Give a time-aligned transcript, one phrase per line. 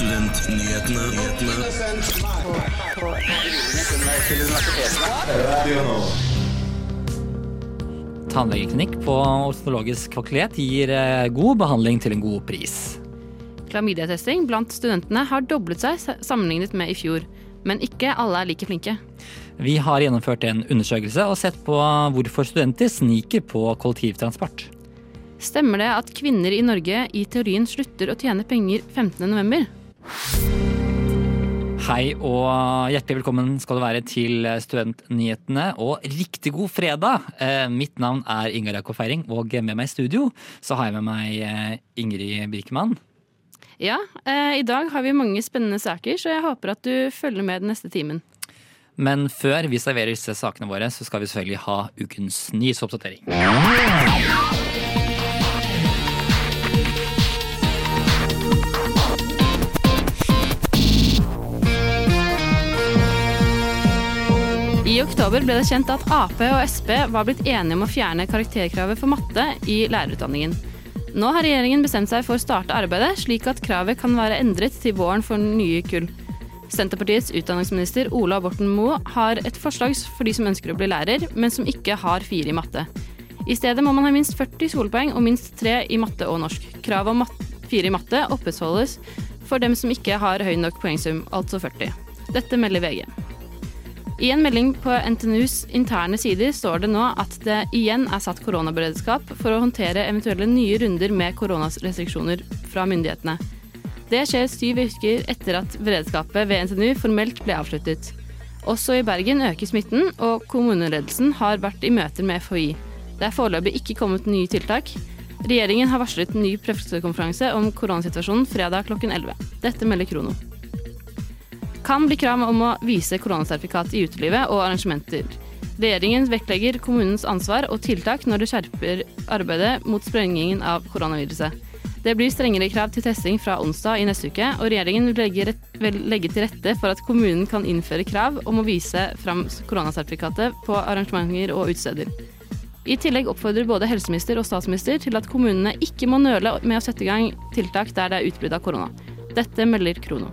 [0.00, 0.96] Studentnyhetene.
[8.32, 12.96] Tannlegeklinikk på odontologisk fakultet gir eh, god behandling til en god pris.
[13.68, 17.26] Klamydiatesting blant studentene har doblet seg sammenlignet med i fjor,
[17.68, 18.94] men ikke alle er like flinke.
[19.60, 21.76] Vi har gjennomført en undersøkelse og sett på
[22.16, 24.64] hvorfor studenter sniker på kollektivtransport.
[25.44, 29.68] Stemmer det at kvinner i Norge i teorien slutter å tjene penger 15.11?
[31.90, 37.28] Hei og hjertelig velkommen skal du være til Studentnyhetene og riktig god fredag.
[37.42, 40.28] Eh, mitt navn er Ingar Jakob Feiring, og med meg i studio
[40.60, 42.96] så har jeg med meg eh, Ingrid Birkemann.
[43.80, 47.42] Ja, eh, i dag har vi mange spennende saker, så jeg håper at du følger
[47.42, 48.20] med den neste timen.
[49.00, 53.24] Men før vi serverer disse sakene våre, så skal vi selvfølgelig ha ukens nyhetsoppdatering.
[65.00, 68.26] I oktober ble det kjent at Ap og Sp var blitt enige om å fjerne
[68.28, 70.52] karakterkravet for matte i lærerutdanningen.
[71.16, 74.76] Nå har regjeringen bestemt seg for å starte arbeidet, slik at kravet kan være endret
[74.82, 76.10] til våren for nye kull.
[76.68, 81.24] Senterpartiets utdanningsminister Ola Borten Moe har et forslag for de som ønsker å bli lærer,
[81.32, 82.84] men som ikke har fire i matte.
[83.48, 86.68] I stedet må man ha minst 40 skolepoeng og minst tre i matte og norsk.
[86.84, 87.24] Kravet om
[87.72, 88.98] fire i matte opprettholdes
[89.48, 91.88] for dem som ikke har høy nok poengsum, altså 40.
[92.36, 93.29] Dette melder VG.
[94.20, 98.42] I en melding på NTNUs interne sider står det nå at det igjen er satt
[98.44, 103.38] koronaberedskap for å håndtere eventuelle nye runder med koronarestriksjoner fra myndighetene.
[104.10, 108.10] Det skjer syv uker etter at beredskapet ved NTNU formelt ble avsluttet.
[108.68, 112.74] Også i Bergen øker smitten, og kommuneledelsen har vært i møter med FHI.
[113.16, 114.92] Det er foreløpig ikke kommet nye tiltak.
[115.46, 119.48] Regjeringen har varslet en ny pressekonferanse om koronasituasjonen fredag klokken 11.
[119.64, 120.36] Dette melder Krono
[121.90, 125.24] kan bli krav om å vise koronasertifikat i utelivet og arrangementer.
[125.82, 129.00] Regjeringen vektlegger kommunens ansvar og tiltak når det skjerper
[129.34, 131.56] arbeidet mot sprengingen av koronaviruset.
[132.04, 136.30] Det blir strengere krav til testing fra onsdag i neste uke, og regjeringen vil legge
[136.30, 141.50] til rette for at kommunen kan innføre krav om å vise fram koronasertifikatet på arrangementer
[141.56, 142.12] og utesteder.
[142.86, 146.84] I tillegg oppfordrer både helseminister og statsminister til at kommunene ikke må nøle med å
[146.86, 149.10] sette i gang tiltak der det er utbrudd av korona.
[149.34, 150.30] Dette melder Krono.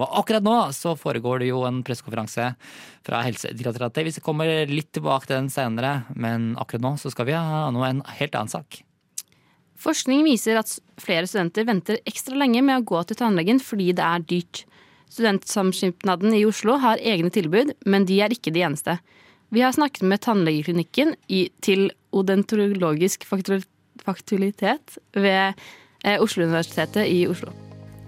[0.00, 2.50] Og akkurat nå så foregår det jo en pressekonferanse
[3.06, 4.08] fra Helsedirektoratet.
[4.08, 7.88] Vi kommer litt tilbake til den senere, men akkurat nå så skal vi ha noe,
[7.88, 8.82] en helt annen sak.
[9.84, 10.70] Forskning viser at
[11.02, 14.62] flere studenter venter ekstra lenge med å gå til tannlegen fordi det er dyrt.
[15.12, 18.96] Studentsamskipnaden i Oslo har egne tilbud, men de er ikke de eneste.
[19.54, 21.14] Vi har snakket med tannlegeklinikken
[21.62, 25.54] til odentologisk faktualitet ved
[26.02, 27.54] eh, Oslo universitetet i Oslo.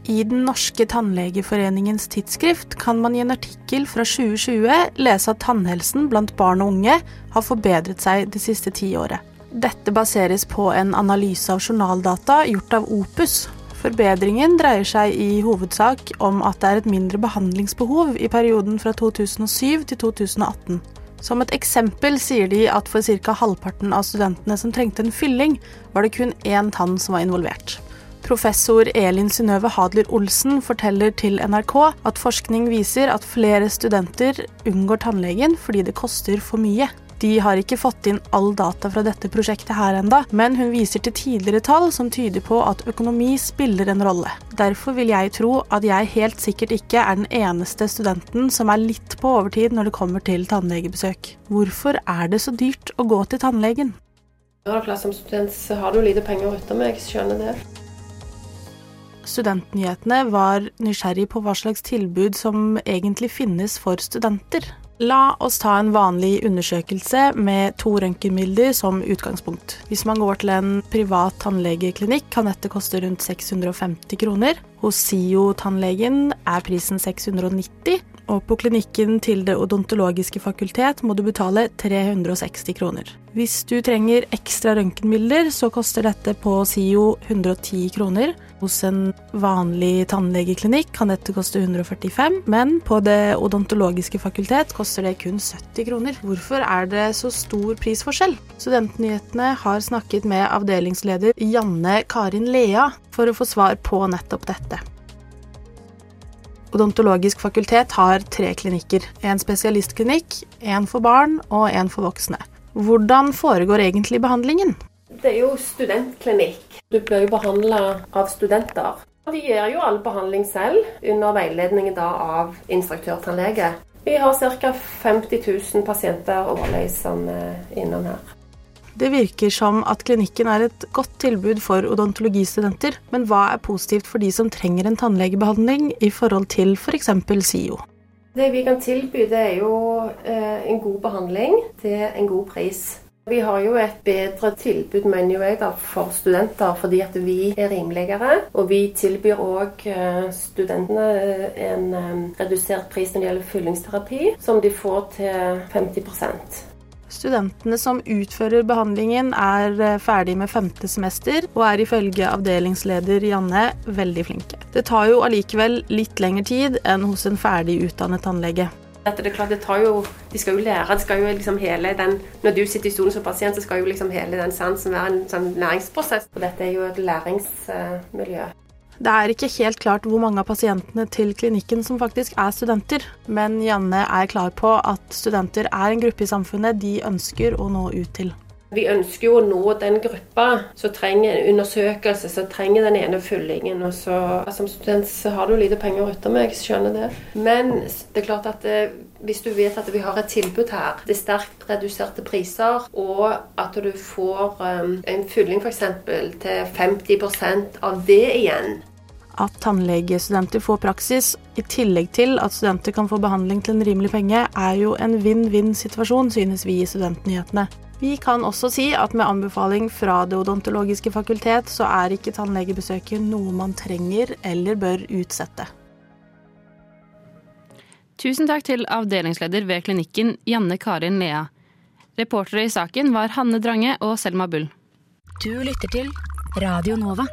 [0.06, 6.06] I Den norske tannlegeforeningens tidsskrift kan man i en artikkel fra 2020 lese at tannhelsen
[6.12, 7.00] blant barn og unge
[7.34, 9.19] har forbedret seg det siste tiåret.
[9.50, 13.49] Dette baseres på en analyse av journaldata gjort av Opus.
[13.81, 18.95] Forbedringen dreier seg i hovedsak om at det er et mindre behandlingsbehov i perioden fra
[18.95, 20.78] 2007 til 2018.
[21.25, 23.34] Som et eksempel sier de at for ca.
[23.34, 25.59] halvparten av studentene som trengte en fylling,
[25.97, 27.81] var det kun én tann som var involvert.
[28.26, 31.75] Professor Elin Synnøve Hadler Olsen forteller til NRK
[32.10, 36.88] at forskning viser at flere studenter unngår tannlegen fordi det koster for mye.
[37.22, 41.00] De har ikke fått inn all data fra dette prosjektet her enda, men hun viser
[41.06, 44.34] til tidligere tall som tyder på at økonomi spiller en rolle.
[44.59, 48.82] Derfor vil jeg tro at jeg helt sikkert ikke er den eneste studenten som er
[48.82, 51.36] litt på overtid når det kommer til tannlegebesøk.
[51.47, 53.94] Hvorfor er det så dyrt å gå til tannlegen?
[54.66, 57.75] Som student så har du lite penger å rutte med, jeg skjønner det.
[59.26, 64.64] Studentnyhetene var nysgjerrig på hva slags tilbud som egentlig finnes for studenter.
[65.03, 69.75] La oss ta en vanlig undersøkelse med to røntgenbilder som utgangspunkt.
[69.91, 74.62] Hvis man går til en privat tannlegeklinikk, kan dette koste rundt 650 kroner.
[74.83, 81.69] Hos SIO-tannlegen er prisen 690, og på klinikken til Det odontologiske fakultet må du betale
[81.78, 83.13] 360 kroner.
[83.37, 88.34] Hvis du trenger ekstra røntgenbilder, så koster dette på SIO 110 kroner.
[88.63, 95.19] Hos en vanlig tannlegeklinikk kan dette koste 145, men på Det odontologiske fakultet koster det
[95.23, 96.21] kun 70 kroner.
[96.25, 98.34] Hvorfor er det så stor prisforskjell?
[98.57, 104.83] Studentnyhetene har snakket med avdelingsleder Janne Karin Lea for å få svar på nettopp dette.
[106.77, 109.04] Odontologisk fakultet har tre klinikker.
[109.24, 112.36] En spesialistklinikk, en for barn og en for voksne.
[112.77, 114.74] Hvordan foregår egentlig behandlingen?
[115.09, 116.83] Det er jo studentklinikk.
[116.92, 117.83] Du blir jo behandla
[118.13, 119.01] av studenter.
[119.33, 123.72] De gjør jo all behandling selv, under veiledning da av instruktørtannlege.
[124.07, 124.72] Vi har ca.
[125.03, 125.41] 50
[125.74, 128.35] 000 pasienter årlig som er innom her.
[128.97, 134.09] Det virker som at klinikken er et godt tilbud for odontologistudenter, men hva er positivt
[134.09, 137.10] for de som trenger en tannlegebehandling i forhold til f.eks.
[137.28, 137.77] For SIO?
[138.37, 139.75] Det vi kan tilby, det er jo
[140.25, 142.81] eh, en god behandling til en god pris.
[143.28, 147.72] Vi har jo et bedre tilbud mener jeg, da, for studenter fordi at vi er
[147.72, 148.31] rimeligere.
[148.54, 151.09] Og vi tilbyr òg eh, studentene
[151.69, 156.76] en eh, redusert pris når det gjelder fyllingsterapi, som de får til 50
[157.12, 163.68] Studentene som utfører behandlingen er eh, ferdig med femte semester, og er ifølge avdelingsleder Janne
[163.86, 164.58] veldig flinke.
[164.74, 168.66] Det tar jo allikevel litt lengre tid enn hos en ferdig utdannet tannlege.
[169.06, 170.00] Dette, det er klart, det tar jo,
[170.32, 170.98] De skal jo lære.
[170.98, 173.86] skal jo liksom hele den, Når du sitter i stolen som pasient, så skal jo
[173.86, 176.26] liksom hele den sansen være en sånn læringsprosess.
[176.34, 178.50] Og dette er jo et læringsmiljø.
[178.97, 183.04] Det er ikke helt klart hvor mange av pasientene til klinikken som faktisk er studenter,
[183.28, 187.69] men Janne er klar på at studenter er en gruppe i samfunnet de ønsker å
[187.72, 188.33] nå ut til.
[188.74, 190.47] Vi ønsker jo å nå den gruppa
[190.78, 193.83] som trenger en undersøkelse, som trenger den ene fyllingen.
[193.86, 197.10] og så, Som student så har du lite penger å rutte med, jeg skjønner det.
[197.34, 200.98] Men det er klart at eh, hvis du vet at vi har et tilbud her,
[201.07, 205.83] det er sterkt reduserte priser, og at du får um, en fylling f.eks.
[206.42, 208.78] til 50% av det igjen
[209.36, 214.15] at tannlegestudenter får praksis, i tillegg til at studenter kan få behandling til en rimelig
[214.15, 217.66] penge, er jo en vinn-vinn-situasjon, synes vi i Studentnyhetene.
[218.01, 223.22] Vi kan også si at med anbefaling fra Det odontologiske fakultet, så er ikke tannlegebesøket
[223.25, 225.65] noe man trenger eller bør utsette.
[228.21, 231.47] Tusen takk til avdelingsleder ved klinikken, Janne Karin Lea.
[232.21, 234.69] Reportere i saken var Hanne Drange og Selma Bull.
[235.41, 236.13] Du lytter til
[236.60, 237.27] Radio Nova.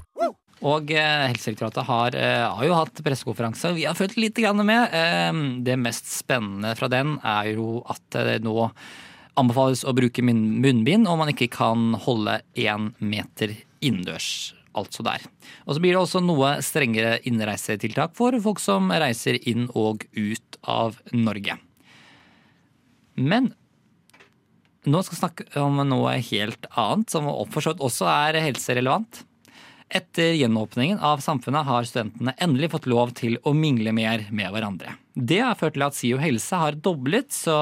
[0.63, 3.73] Og eh, Helsedirektoratet har, eh, har, jo hatt pressekonferanse.
[3.75, 4.95] Vi har fulgt litt med.
[4.95, 5.31] Eh,
[5.63, 8.71] det mest spennende fra den er jo at det nå
[9.39, 14.53] anbefales å bruke munnbind om man ikke kan holde én meter innendørs.
[14.73, 15.21] Altså der.
[15.67, 20.57] Og så blir det også noe strengere innreisetiltak for folk som reiser inn og ut
[20.65, 21.59] av Norge.
[23.13, 23.51] Men
[24.89, 29.21] nå skal vi snakke om noe helt annet, som forstått også er helserelevant.
[29.93, 34.97] Etter gjenåpningen av samfunnet har studentene endelig fått lov til å mingle mer med hverandre.
[35.13, 37.55] Det har ført til at SIO helse har doblet, så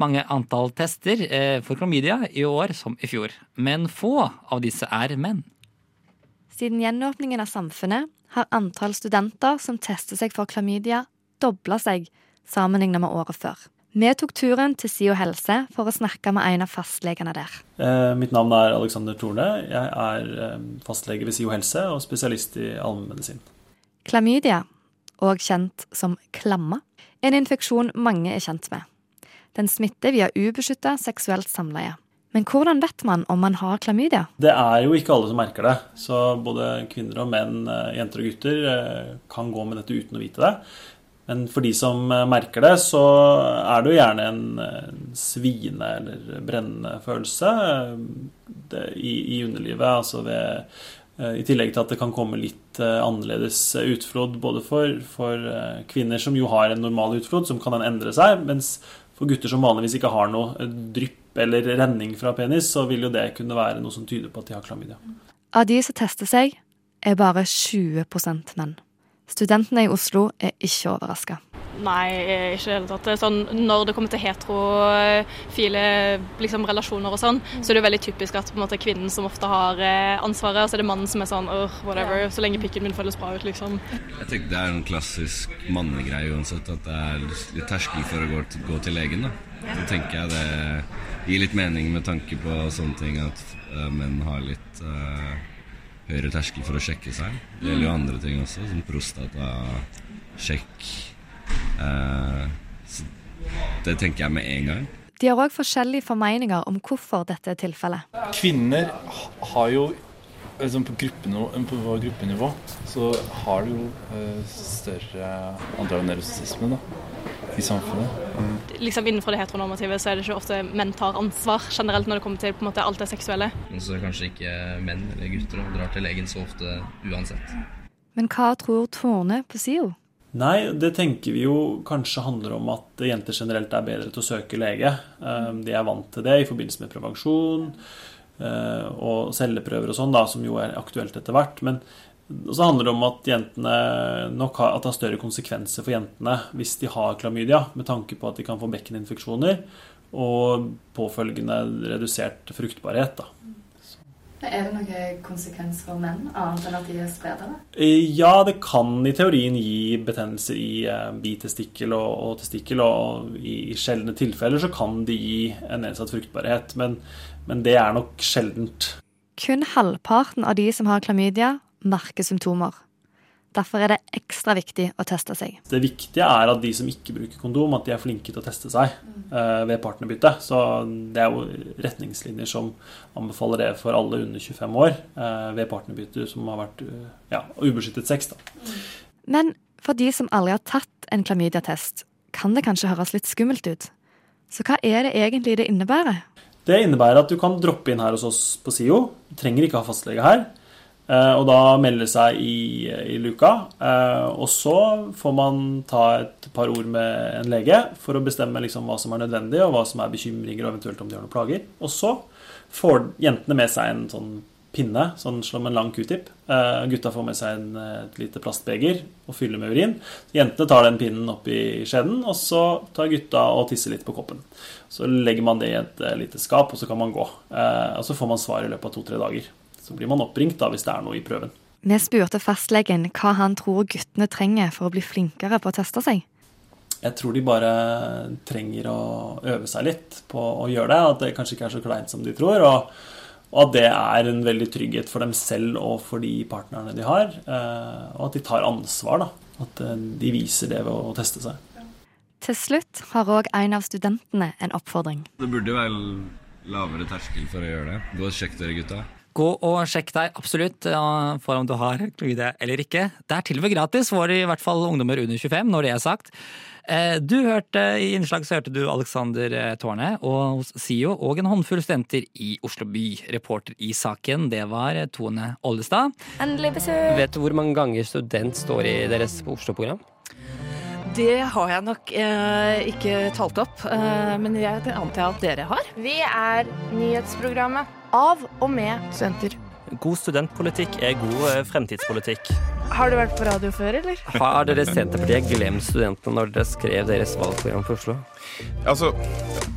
[0.00, 4.88] mange antall tester eh, for klamydia i år som i fjor, men få av disse
[4.92, 5.42] er menn.
[6.56, 11.04] Siden gjenåpningen av samfunnet har antall studenter som tester seg for klamydia,
[11.40, 12.08] dobla seg
[12.48, 13.66] sammenlignet med året før.
[13.96, 17.52] Vi tok turen til SIO helse for å snakke med en av fastlegene der.
[17.80, 19.46] Eh, mitt navn er Alexander Torne.
[19.64, 23.40] Jeg er eh, fastlege ved SIO helse og spesialist i allmennmedisin.
[24.04, 24.60] Klamydia,
[25.24, 26.82] òg kjent som klamma,
[27.24, 28.84] er en infeksjon mange er kjent med.
[29.56, 31.94] Den smitter via ubeskytta seksuelt samleie.
[32.36, 34.26] Men hvordan vet man om man har klamydia?
[34.36, 35.76] Det er jo ikke alle som merker det.
[35.96, 40.18] Så både kvinner og menn, eh, jenter og gutter, eh, kan gå med dette uten
[40.18, 40.52] å vite det.
[41.26, 43.00] Men for de som eh, merker det, så
[43.62, 44.60] er det jo gjerne en
[45.16, 47.54] sviende eller brennende følelse
[49.00, 49.88] i underlivet.
[49.88, 50.76] Altså ved,
[51.40, 55.40] I tillegg til at det kan komme litt annerledes utflod både for, for
[55.88, 58.76] kvinner som jo har en normal utflod, som kan den endre seg, mens
[59.16, 63.12] for gutter som vanligvis ikke har noe drypp eller renning fra penis, så vil jo
[63.12, 64.96] det kunne være noe som tyder på at de har klamydia.
[65.56, 66.56] Av de som tester seg,
[67.06, 68.76] er bare 20% menn.
[69.30, 71.40] Studentene i Oslo er ikke overraska.
[71.84, 72.06] Nei,
[72.56, 73.10] ikke i det hele tatt.
[73.20, 75.84] Sånn, når det kommer til heterofile
[76.42, 79.12] liksom, relasjoner og sånn, så er det jo veldig typisk at på en måte, kvinnen
[79.12, 82.30] som ofte har eh, ansvaret, og så er det mannen som er sånn whatever, whatever,
[82.32, 83.80] så lenge pikken min føles bra ut, liksom.
[84.20, 87.18] Jeg tenker det er en klassisk mannegreie uansett, at det er
[87.56, 89.20] litt terskel for å gå til, gå til legen.
[89.26, 89.30] da.
[89.66, 90.46] Så tenker jeg det
[91.26, 93.38] gir litt mening med tanke på sånne ting at
[93.72, 95.32] uh, menn har litt uh,
[96.10, 97.32] høyere terskel for å sjekke seg.
[97.60, 100.78] Det gjelder jo andre ting også, som prostatasjekk
[101.80, 102.46] Eh,
[103.84, 104.86] det tenker jeg med en gang.
[105.20, 108.04] De har òg forskjellige formeninger om hvorfor dette er tilfellet.
[108.36, 108.90] Kvinner
[109.54, 109.86] har jo
[110.60, 112.50] liksom på, gruppenivå, på gruppenivå
[112.86, 113.86] så har du jo
[114.16, 115.30] eh, større
[115.78, 116.78] andel av nevrosisme
[117.56, 118.08] i samfunnet.
[118.38, 118.56] Mm.
[118.84, 122.24] Liksom Innenfor det heteronormative så er det ikke ofte menn tar ansvar generelt når det
[122.24, 123.50] kommer til på en måte, alt det seksuelle.
[123.70, 127.56] Men så er det kanskje ikke menn eller gutter drar til legen så ofte uansett.
[128.16, 129.92] Men hva tror Tone på SIO?
[130.36, 134.26] Nei, det tenker vi jo kanskje handler om at jenter generelt er bedre til å
[134.26, 134.90] søke lege.
[135.22, 137.70] Eh, de er vant til det i forbindelse med prevensjon.
[138.36, 141.62] eh, og celleprøver og sånn, da, som jo er aktuelt etter hvert.
[141.64, 141.80] Men
[142.52, 143.76] så handler det om at jentene
[144.34, 148.18] nok har, at det har større konsekvenser for jentene hvis de har klamydia, med tanke
[148.18, 149.62] på at de kan få bekkeninfeksjoner
[150.16, 151.62] og påfølgende
[151.94, 153.16] redusert fruktbarhet.
[153.22, 153.30] da.
[154.44, 157.56] Er det noen konsekvens for menn, annet enn at de er spredere?
[158.16, 163.74] Ja, det kan i teorien gi betennelser i eh, bitestikkel og, og testikkel, og i
[163.78, 165.40] sjeldne tilfeller så kan det gi
[165.70, 166.98] en nedsatt fruktbarhet, men,
[167.48, 168.92] men det er nok sjeldent.
[169.40, 172.76] Kun halvparten av de som har klamydia, merker symptomer.
[173.56, 175.60] Derfor er det ekstra viktig å teste seg.
[175.70, 178.44] Det viktige er at de som ikke bruker kondom, at de er flinke til å
[178.44, 180.34] teste seg eh, ved partnerbytte.
[180.44, 180.58] Så
[181.14, 181.46] det er jo
[181.84, 182.74] retningslinjer som
[183.16, 187.42] anbefaler det for alle under 25 år eh, ved partnerbytte som har vært eh, ja,
[187.62, 188.32] ubeskyttet sex.
[188.34, 188.76] Da.
[189.32, 192.04] Men for de som aldri har tatt en klamydiatest,
[192.36, 193.88] kan det kanskje høres litt skummelt ut.
[194.52, 196.26] Så hva er det egentlig det innebærer?
[196.66, 198.98] Det innebærer at du kan droppe inn her hos oss på SIO.
[199.30, 200.48] Du trenger ikke ha fastlege her.
[201.06, 203.52] Eh, og da melde seg i, i luka.
[203.78, 204.76] Eh, og så
[205.16, 209.14] får man ta et par ord med en lege for å bestemme liksom hva som
[209.14, 211.64] er nødvendig, og hva som er bekymringer, og eventuelt om de har noen plager.
[211.78, 212.18] Og så
[212.74, 214.36] får jentene med seg en sånn
[214.76, 216.26] pinne, sånn som en lang q-tip.
[216.52, 219.94] Eh, gutta får med seg en, et lite plastbeger og fyller med urin.
[220.36, 222.64] Jentene tar den pinnen opp i skjeden, og så
[222.98, 224.42] tar gutta og tisser litt på koppen.
[224.92, 227.24] Så legger man det i et lite skap, og så kan man gå.
[227.24, 229.48] Og så får man svar i løpet av to-tre dager.
[229.86, 231.52] Så blir man oppringt da, hvis det er noe i prøven.
[231.86, 236.02] Vi spurte fastlegen hva han tror guttene trenger for å bli flinkere på å teste
[236.02, 236.24] seg.
[237.04, 237.70] Jeg tror de bare
[238.48, 239.00] trenger å
[239.44, 241.12] øve seg litt på å gjøre det.
[241.12, 242.64] At det kanskje ikke er så kleint som de tror.
[242.66, 242.88] Og,
[243.52, 247.04] og at det er en veldig trygghet for dem selv og for de partnerne de
[247.06, 247.36] har.
[247.44, 249.22] Eh, og at de tar ansvar.
[249.22, 249.30] da.
[249.62, 251.62] At eh, de viser det ved å teste seg.
[252.46, 255.22] Til slutt har òg en av studentene en oppfordring.
[255.38, 256.00] Det burde vel
[256.66, 258.00] lavere terskel for å gjøre det.
[258.18, 259.04] Gå og sjekk dere, gutta.
[259.36, 260.86] Gå og sjekk deg absolutt
[261.44, 263.10] for om du har klamydia eller ikke.
[263.28, 265.92] Det er til og med gratis for i hvert fall ungdommer under 25, når det
[265.92, 266.32] er sagt.
[266.88, 271.40] Eh, du hørte, I innslag så hørte du Alexander eh, Tårne og hos SIO og
[271.40, 273.06] en håndfull studenter i Oslo by.
[273.34, 276.14] Reporter i saken, det var Tone Ollestad.
[276.42, 277.16] Endelig besøk!
[277.18, 279.98] Vet du hvor mange ganger student står i deres Oslo-program?
[281.16, 285.86] Det har jeg nok eh, ikke talt opp, eh, men jeg, antar at dere har.
[285.96, 289.56] Vi er nyhetsprogrammet av og med studenter.
[290.02, 292.50] God studentpolitikk er god eh, fremtidspolitikk.
[292.92, 294.20] Har du vært på radio før, eller?
[294.36, 298.18] Har dere Senterpartiet glemt studentene når dere skrev deres valgprogram for Oslo?
[298.84, 299.14] Altså,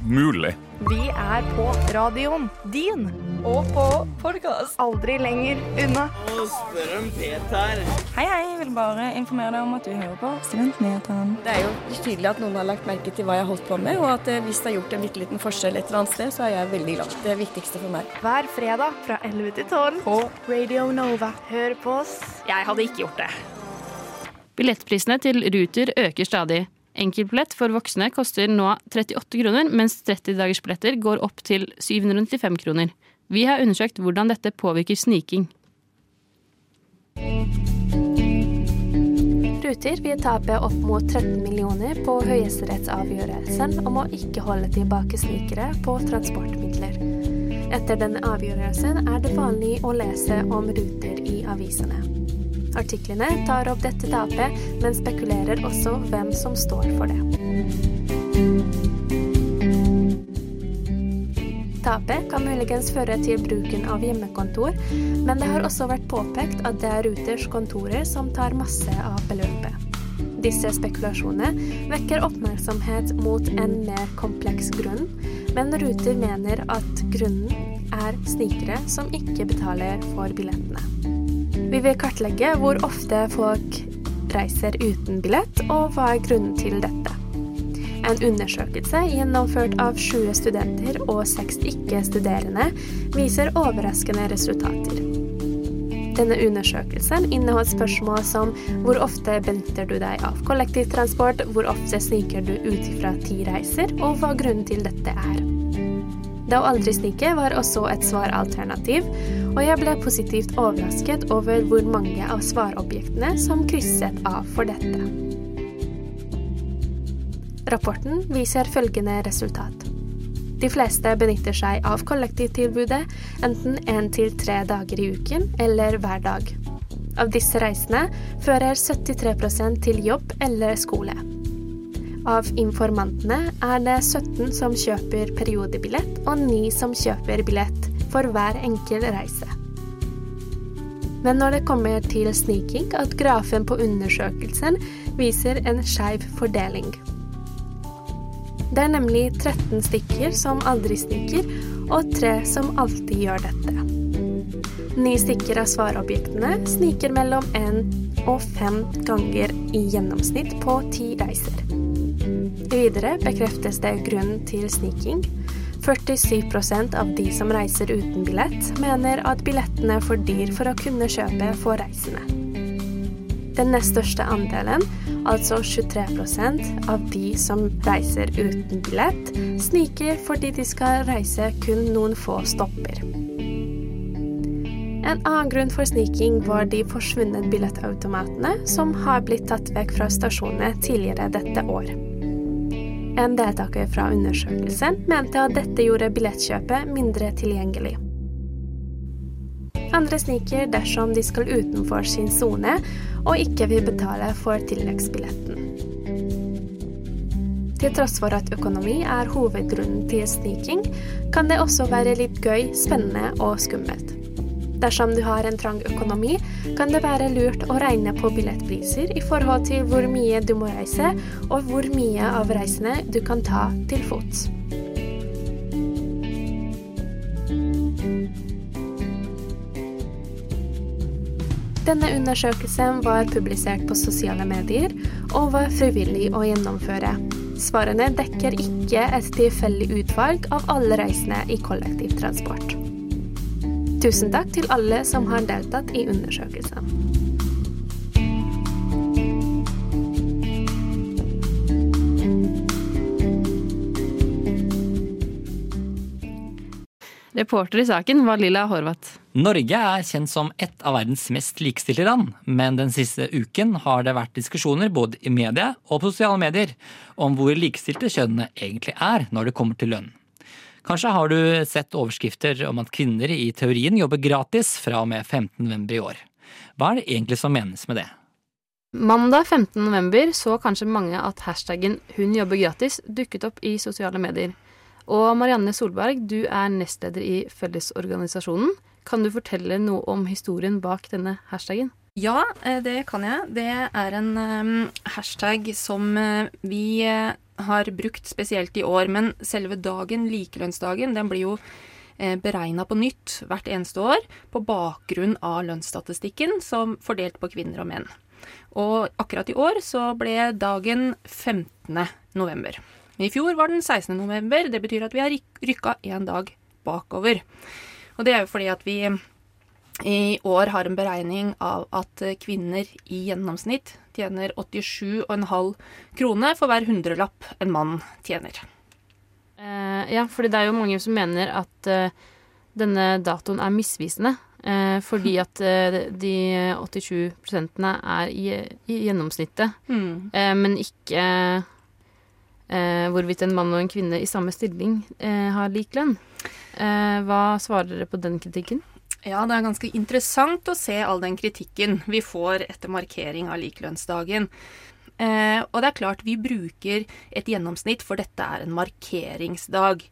[0.03, 0.57] mulig.
[0.91, 3.07] Vi er på radioen din.
[3.47, 3.83] Og på
[4.19, 4.75] podkast.
[4.83, 6.05] Aldri lenger unna.
[6.33, 7.81] Og spør om Peter.
[8.17, 8.39] Hei, hei.
[8.49, 11.37] Jeg vil bare informere deg om at du hører på Studentnyhetene.
[11.45, 11.69] Det er jo
[12.03, 14.27] tydelig at noen har lagt merke til hva jeg har holdt på med, og at
[14.27, 16.51] eh, hvis det har gjort en bitte liten forskjell et eller annet sted, så er
[16.57, 17.15] jeg veldig glad.
[17.23, 18.17] Det er viktigste for meg.
[18.25, 20.17] Hver fredag fra 11 til 12 på
[20.49, 21.31] Radio Nova.
[21.53, 22.17] Hør på oss.
[22.49, 23.29] Jeg hadde ikke gjort det.
[24.59, 26.65] Billettprisene til Ruter øker stadig.
[26.99, 32.91] Enkeltbillett for voksne koster nå 38 kroner, mens 30-dagersbilletter går opp til 795 kroner.
[33.29, 35.45] Vi har undersøkt hvordan dette påvirker sniking.
[39.69, 45.69] Ruter vil tape opp mot 13 millioner på høyesterettsavgjørelsen om å ikke holde tilbake snikere
[45.85, 46.97] på transportmidler.
[47.77, 52.01] Etter denne avgjørelsen er det vanlig å lese om Ruter i avisene.
[52.81, 58.88] Artiklene tar opp dette tapet, men spekulerer også hvem som står for det.
[61.89, 64.75] Tapet kan muligens føre til bruken av hjemmekontor,
[65.25, 69.17] men det har også vært påpekt at det er Ruters kontorer som tar masse av
[69.25, 69.73] beløpet.
[70.45, 71.49] Disse spekulasjonene
[71.89, 75.09] vekker oppmerksomhet mot en mer kompleks grunn,
[75.57, 80.85] men Ruter mener at grunnen er snikere som ikke betaler for billettene.
[81.73, 83.81] Vi vil kartlegge hvor ofte folk
[84.37, 87.18] reiser uten billett, og hva er grunnen til dette.
[88.07, 92.69] En undersøkelse gjennomført av 20 studenter og 6 ikke-studerende
[93.15, 94.99] viser overraskende resultater.
[96.19, 98.51] Denne undersøkelsen inneholdt spørsmål som
[98.83, 103.93] hvor ofte benytter du deg av kollektivtransport, hvor ofte sniker du ut fra ti reiser,
[104.01, 105.39] og hva grunnen til dette er.
[106.49, 109.07] Da å aldri snike var også et svaralternativ,
[109.53, 115.28] og jeg ble positivt overrasket over hvor mange av svarobjektene som krysset av for dette.
[117.69, 119.85] Rapporten viser følgende resultat.
[120.59, 123.03] De fleste benytter seg av kollektivtilbudet
[123.45, 126.49] enten én til tre dager i uken eller hver dag.
[127.19, 128.07] Av disse reisene
[128.43, 131.15] fører 73% til jobb eller skole.
[132.29, 138.59] Av informantene er det 17 som kjøper periodebillett, og 9 som kjøper billett for hver
[138.65, 139.47] enkel reise.
[141.23, 144.79] Men når det kommer til sniking, at grafen på undersøkelsen
[145.19, 146.91] viser en skeiv fordeling.
[148.69, 151.47] Det er nemlig 13 stykker som aldri sniker,
[151.89, 153.73] og 3 som alltid gjør dette.
[154.99, 157.81] Ni stykker av svarobjektene sniker mellom én
[158.27, 161.55] og fem ganger i gjennomsnitt på ti reiser.
[162.69, 165.23] Videre bekreftes det grunnen til sniking.
[165.85, 170.75] 47% av de som reiser uten billett, mener at billettene er for dyr for å
[170.77, 172.21] kunne kjøpe for reisende.
[173.57, 174.83] Den nest største andelen,
[175.27, 182.15] altså 23% av de som reiser uten billett, sniker fordi de skal reise kun noen
[182.17, 183.03] få stopper.
[185.09, 190.09] En annen grunn for sniking var de forsvunne billettautomatene som har blitt tatt vekk fra
[190.11, 191.89] stasjonene tidligere dette år.
[193.19, 197.97] En deltaker fra undersøkelsen mente at dette gjorde billettkjøpet mindre tilgjengelig.
[199.95, 202.77] Andre sniker dersom de skal utenfor sin sone
[203.25, 205.65] og ikke vil betale for tilleggsbilletten.
[207.79, 210.83] Til tross for at økonomi er hovedgrunnen til sniking,
[211.31, 214.15] kan det også være litt gøy, spennende og skummelt.
[214.79, 216.37] Dersom du har en trang økonomi,
[216.77, 220.71] kan det være lurt å regne på billettpriser i forhold til hvor mye du må
[220.71, 221.11] reise,
[221.49, 224.47] og hvor mye av reisene du kan ta til fots.
[231.89, 234.91] Denne undersøkelsen var publisert på sosiale medier
[235.33, 237.15] og var frivillig å gjennomføre.
[237.57, 242.77] Svarene dekker ikke et tilfeldig utvalg av alle reisende i kollektivtransport.
[244.05, 247.08] Tusen takk til alle som har deltatt i undersøkelsen.
[257.39, 259.13] Reporter i saken var Lilla Horvath.
[259.31, 264.03] Norge er kjent som et av verdens mest likestilte land, men den siste uken har
[264.03, 266.73] det vært diskusjoner både i media og på sosiale medier
[267.15, 270.11] om hvor likestilte kjønnene egentlig er når det kommer til lønn.
[270.83, 275.23] Kanskje har du sett overskrifter om at kvinner i teorien jobber gratis fra og med
[275.23, 275.63] 15.
[275.63, 276.23] november i år.
[276.75, 278.09] Hva er det egentlig som menes med det?
[278.99, 279.79] Mandag 15.
[279.79, 284.51] november så kanskje mange at hashtaggen 'hun jobber gratis' dukket opp i sosiale medier.
[285.09, 288.75] Og Marianne Solberg, du er nestleder i Fellesorganisasjonen.
[289.09, 291.89] Kan du fortelle noe om historien bak denne hashtaggen?
[292.19, 293.47] Ja, eh, det kan jeg.
[293.57, 294.73] Det er en um,
[295.15, 299.09] hashtag som uh, vi har brukt spesielt i år.
[299.09, 301.61] Men selve dagen, likelønnsdagen, den blir jo
[302.19, 307.87] beregna på nytt hvert eneste år på bakgrunn av lønnsstatistikken som fordelt på kvinner og
[307.87, 308.09] menn.
[308.75, 311.95] Og akkurat i år så ble dagen 15.
[312.35, 312.75] november.
[313.19, 314.15] I fjor var den 16.
[314.17, 314.69] november.
[314.71, 315.33] Det betyr at vi har
[315.65, 316.53] rykka én dag
[316.87, 317.41] bakover.
[318.17, 318.97] Og det er jo fordi at vi
[320.07, 325.73] i år har en beregning av at kvinner i gjennomsnitt tjener 87,5
[326.19, 328.55] kroner for hver hundrelapp en mann tjener.
[329.59, 332.13] Eh, ja, fordi det er jo mange som mener at eh,
[332.79, 334.37] denne datoen er misvisende.
[334.63, 336.31] Eh, fordi at eh, de
[336.79, 337.35] 87
[337.99, 338.47] er i,
[338.87, 340.31] i gjennomsnittet, Mm.
[340.31, 341.67] eh, men ikke eh,
[342.69, 346.13] hvorvidt en mann og en kvinne i samme stilling eh, har lik lønn.
[346.77, 348.83] Eh, hva svarer dere på den kritikken?
[349.25, 353.59] Ja, det er ganske interessant å se all den kritikken vi får etter markering av
[353.59, 354.47] likelønnsdagen.
[355.19, 357.03] Eh, og det er klart vi bruker
[357.35, 360.05] et gjennomsnitt, for dette er en markeringsdag.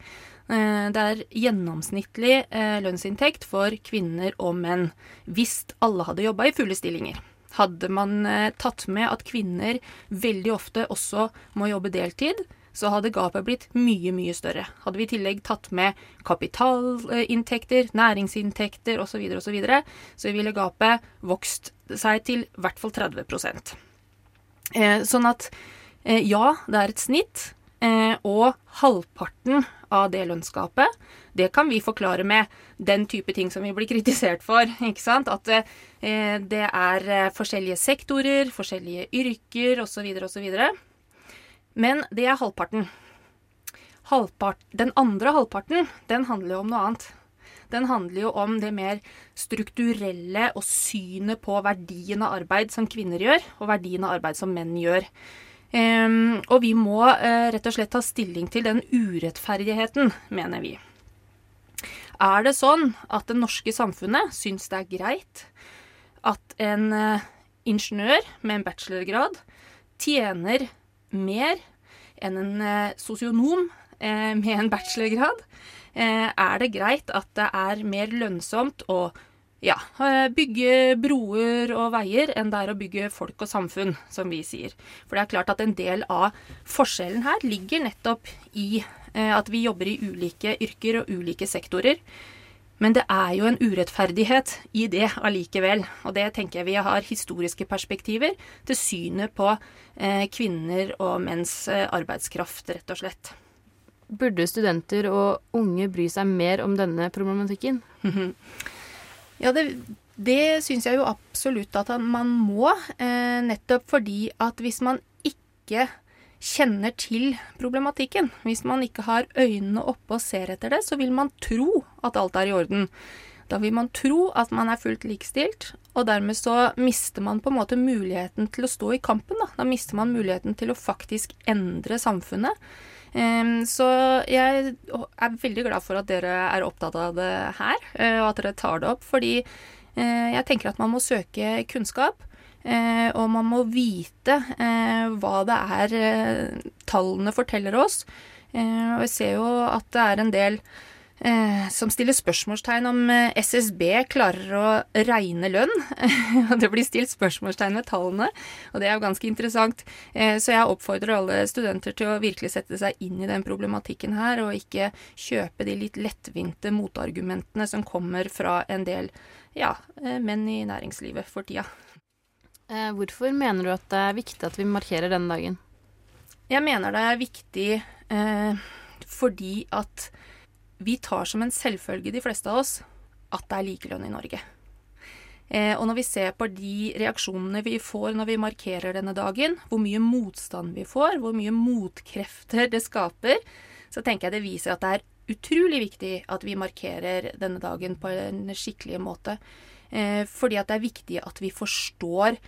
[0.51, 4.89] Eh, det er gjennomsnittlig eh, lønnsinntekt for kvinner og menn
[5.23, 7.23] hvis alle hadde jobba i fulle stillinger.
[7.55, 9.79] Hadde man eh, tatt med at kvinner
[10.09, 12.43] veldig ofte også må jobbe deltid,
[12.77, 14.67] så hadde gapet blitt mye, mye større.
[14.83, 19.81] Hadde vi i tillegg tatt med kapitalinntekter, næringsinntekter osv., osv., så, videre,
[20.15, 23.73] så ville gapet vokst seg til i hvert fall 30%
[24.75, 25.49] eh, Sånn at
[26.03, 27.51] eh, ja, det er et snitt,
[28.25, 29.61] og halvparten
[29.93, 30.97] av det lønnsgapet,
[31.37, 34.67] det kan vi forklare med den type ting som vi blir kritisert for.
[34.89, 35.31] ikke sant?
[35.31, 40.47] At eh, det er eh, forskjellige sektorer, forskjellige yrker osv., osv.
[41.77, 42.87] Men det er halvparten.
[44.07, 47.09] Halvpart, den andre halvparten, den handler jo om noe annet.
[47.71, 49.01] Den handler jo om det mer
[49.35, 54.53] strukturelle og synet på verdien av arbeid som kvinner gjør, og verdien av arbeid som
[54.55, 55.03] menn gjør.
[55.75, 60.77] Ehm, og vi må eh, rett og slett ta stilling til den urettferdigheten, mener vi.
[62.23, 65.43] Er det sånn at det norske samfunnet syns det er greit
[66.25, 67.25] at en eh,
[67.67, 69.41] ingeniør med en bachelorgrad
[70.01, 70.69] tjener
[71.11, 71.59] mer
[72.23, 75.39] enn en eh, sosionom med en bachelorgrad?
[75.97, 79.07] Er det greit at det er mer lønnsomt å
[79.59, 84.29] ja, eh, bygge broer og veier enn det er å bygge folk og samfunn, som
[84.29, 84.75] vi sier.
[85.07, 86.35] For det er klart at en del av
[86.69, 91.97] forskjellen her ligger nettopp i eh, at vi jobber i ulike yrker og ulike sektorer.
[92.77, 95.81] Men det er jo en urettferdighet i det allikevel.
[96.05, 98.37] Og det tenker jeg vi har historiske perspektiver
[98.69, 103.33] til synet på eh, kvinner og menns arbeidskraft, rett og slett.
[104.07, 107.81] Burde studenter og unge bry seg mer om denne problematikken?
[109.43, 109.69] Ja, det,
[110.17, 112.71] det syns jeg jo absolutt at man må.
[112.97, 115.87] Eh, nettopp fordi at hvis man ikke
[116.37, 121.13] kjenner til problematikken, hvis man ikke har øynene oppe og ser etter det, så vil
[121.13, 122.85] man tro at alt er i orden.
[123.47, 127.49] Da vil man tro at man er fullt likestilt, og dermed så mister man på
[127.49, 129.39] en måte muligheten til å stå i kampen.
[129.39, 132.59] Da, da mister man muligheten til å faktisk endre samfunnet.
[133.67, 133.87] Så
[134.29, 138.41] jeg er veldig glad for at dere er opptatt av det her, eh, og at
[138.41, 139.05] dere tar det opp.
[139.07, 142.21] Fordi eh, jeg tenker at man må søke kunnskap.
[142.67, 144.37] Eh, og man må vite
[145.21, 145.97] hva det er
[146.89, 148.03] tallene forteller oss.
[148.57, 150.61] Og jeg ser jo at det er en del
[151.73, 154.67] som stiller spørsmålstegn om eh, SSB klarer å
[155.07, 155.73] regne lønn.
[156.61, 158.29] det blir stilt spørsmålstegn ved tallene,
[158.73, 159.83] og det er jo ganske interessant.
[160.13, 164.13] Eh, så jeg oppfordrer alle studenter til å virkelig sette seg inn i den problematikken
[164.17, 169.11] her, og ikke kjøpe de litt lettvinte motargumentene som kommer fra en del
[169.57, 171.65] ja, eh, menn i næringslivet for tida.
[172.69, 175.57] Eh, hvorfor mener du at det er viktig at vi markerer denne dagen?
[176.47, 177.69] Jeg mener det er viktig
[178.13, 178.65] eh,
[179.07, 180.09] fordi at
[180.77, 182.77] vi tar som en selvfølge, de fleste av oss,
[183.33, 184.39] at det er likelønn i Norge.
[185.47, 189.55] Eh, og når vi ser på de reaksjonene vi får når vi markerer denne dagen,
[189.69, 193.39] hvor mye motstand vi får, hvor mye motkrefter det skaper,
[193.93, 197.95] så tenker jeg det viser at det er utrolig viktig at vi markerer denne dagen
[197.99, 199.37] på en skikkelig måte.
[199.89, 202.39] Eh, fordi at det er viktig at vi forstår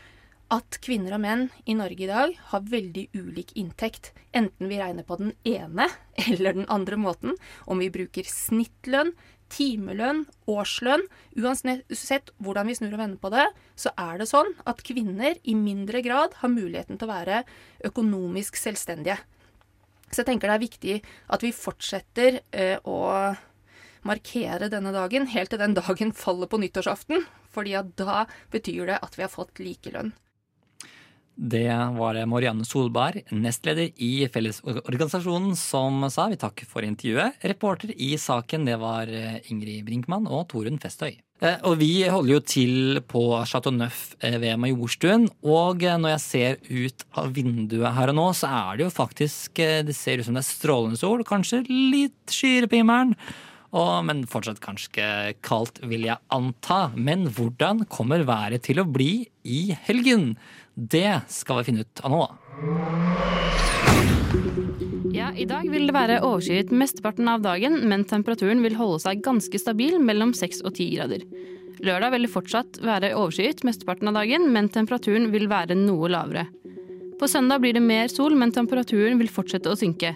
[0.53, 4.11] at kvinner og menn i Norge i dag har veldig ulik inntekt.
[4.33, 5.89] Enten vi regner på den ene
[6.27, 7.35] eller den andre måten.
[7.69, 9.13] Om vi bruker snittlønn,
[9.53, 11.05] timelønn, årslønn.
[11.37, 15.57] Uansett hvordan vi snur og vender på det, så er det sånn at kvinner i
[15.57, 17.43] mindre grad har muligheten til å være
[17.89, 19.19] økonomisk selvstendige.
[20.09, 20.95] Så jeg tenker det er viktig
[21.35, 23.35] at vi fortsetter eh, å
[24.07, 27.27] markere denne dagen helt til den dagen faller på nyttårsaften.
[27.49, 30.13] fordi da betyr det at vi har fått likelønn.
[31.39, 37.37] Det var Marianne Solberg, nestleder i Fellesorganisasjonen, som sa vi takker for intervjuet.
[37.47, 41.13] Reporter i saken det var eh, Ingrid Brinkmann og Torunn Festøy.
[41.39, 45.29] Eh, og vi holder jo til på Chateau Neuf eh, ved Majorstuen.
[45.47, 49.63] Og når jeg ser ut av vinduet her og nå, så er det jo faktisk
[49.87, 53.15] Det ser ut som det er strålende sol, kanskje litt skyer på himmelen.
[54.03, 56.91] men fortsatt kanskje kaldt, vil jeg anta.
[56.95, 60.33] Men hvordan kommer været til å bli i helgen?
[60.79, 62.21] Det skal vi finne ut av nå.
[65.11, 69.23] Ja, I dag vil det være overskyet mesteparten av dagen, men temperaturen vil holde seg
[69.25, 71.25] ganske stabil mellom 6 og 10 grader.
[71.83, 76.45] Lørdag vil det fortsatt være overskyet mesteparten av dagen, men temperaturen vil være noe lavere.
[77.19, 80.13] På søndag blir det mer sol, men temperaturen vil fortsette å synke.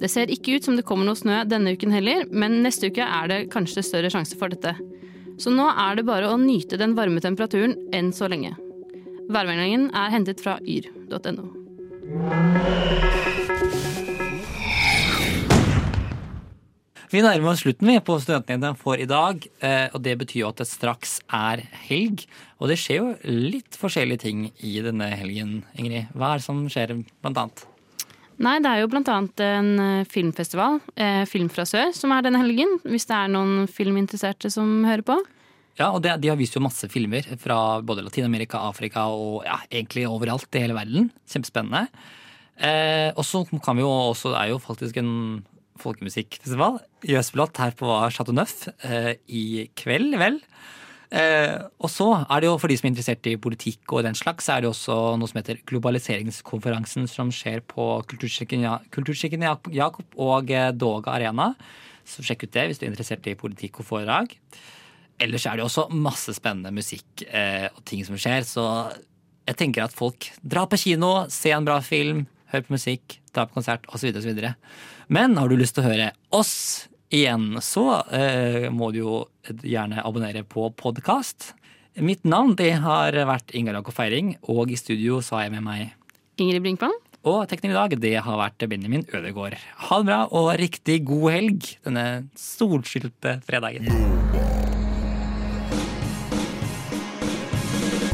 [0.00, 3.06] Det ser ikke ut som det kommer noe snø denne uken heller, men neste uke
[3.06, 4.74] er det kanskje større sjanse for dette.
[5.40, 8.52] Så nå er det bare å nyte den varme temperaturen enn så lenge.
[9.32, 11.48] Værmeldingen er hentet fra yr.no.
[17.14, 19.44] Vi nærmer oss slutten vi på Studentnyhetene for i dag.
[19.62, 22.24] Eh, og Det betyr jo at det straks er helg.
[22.58, 26.10] Og det skjer jo litt forskjellige ting i denne helgen, Ingrid.
[26.12, 27.64] Hva er det som skjer, blant annet?
[28.42, 32.26] Nei, det er jo blant annet en eh, filmfestival, eh, Film fra sør, som er
[32.26, 32.80] denne helgen.
[32.82, 35.20] Hvis det er noen filminteresserte som hører på.
[35.78, 39.58] Ja, og det, De har vist jo masse filmer fra både Latin-Amerika, Afrika og ja,
[39.70, 41.10] egentlig overalt i hele verden.
[41.30, 41.88] Kjempespennende.
[42.54, 45.42] Eh, og så kan vi jo også, er jo faktisk en
[45.82, 46.78] folkemusikkfestival
[47.10, 50.38] i Østblått her på Chateau Neuf eh, i kveld, vel.
[51.14, 54.14] Eh, og så er det jo for de som er interessert i politikk og den
[54.18, 59.42] slags, så er det også noe som heter globaliseringskonferansen som skjer på Kulturskikken
[59.74, 61.50] Jakob og Doga Arena.
[62.06, 64.38] Så sjekk ut det hvis du er interessert i politikk og foredrag.
[65.22, 68.46] Ellers er det også masse spennende musikk eh, og ting som skjer.
[68.48, 68.64] Så
[69.46, 73.46] jeg tenker at folk drar på kino, se en bra film, hør på musikk, dra
[73.48, 74.10] på konsert osv.
[74.16, 74.42] osv.
[75.12, 76.54] Men har du lyst til å høre oss
[77.14, 79.18] igjen, så eh, må du jo
[79.62, 81.52] gjerne abonnere på podkast.
[82.02, 85.66] Mitt navn det har vært Ingar Jakob Feiring, og i studio så har jeg med
[85.68, 86.96] meg Ingrid Brinkmann.
[87.24, 89.56] Og tekniker i dag, det har vært Benjamin Ødegaard.
[89.88, 93.88] Ha det bra og riktig god helg denne solskilte fredagen.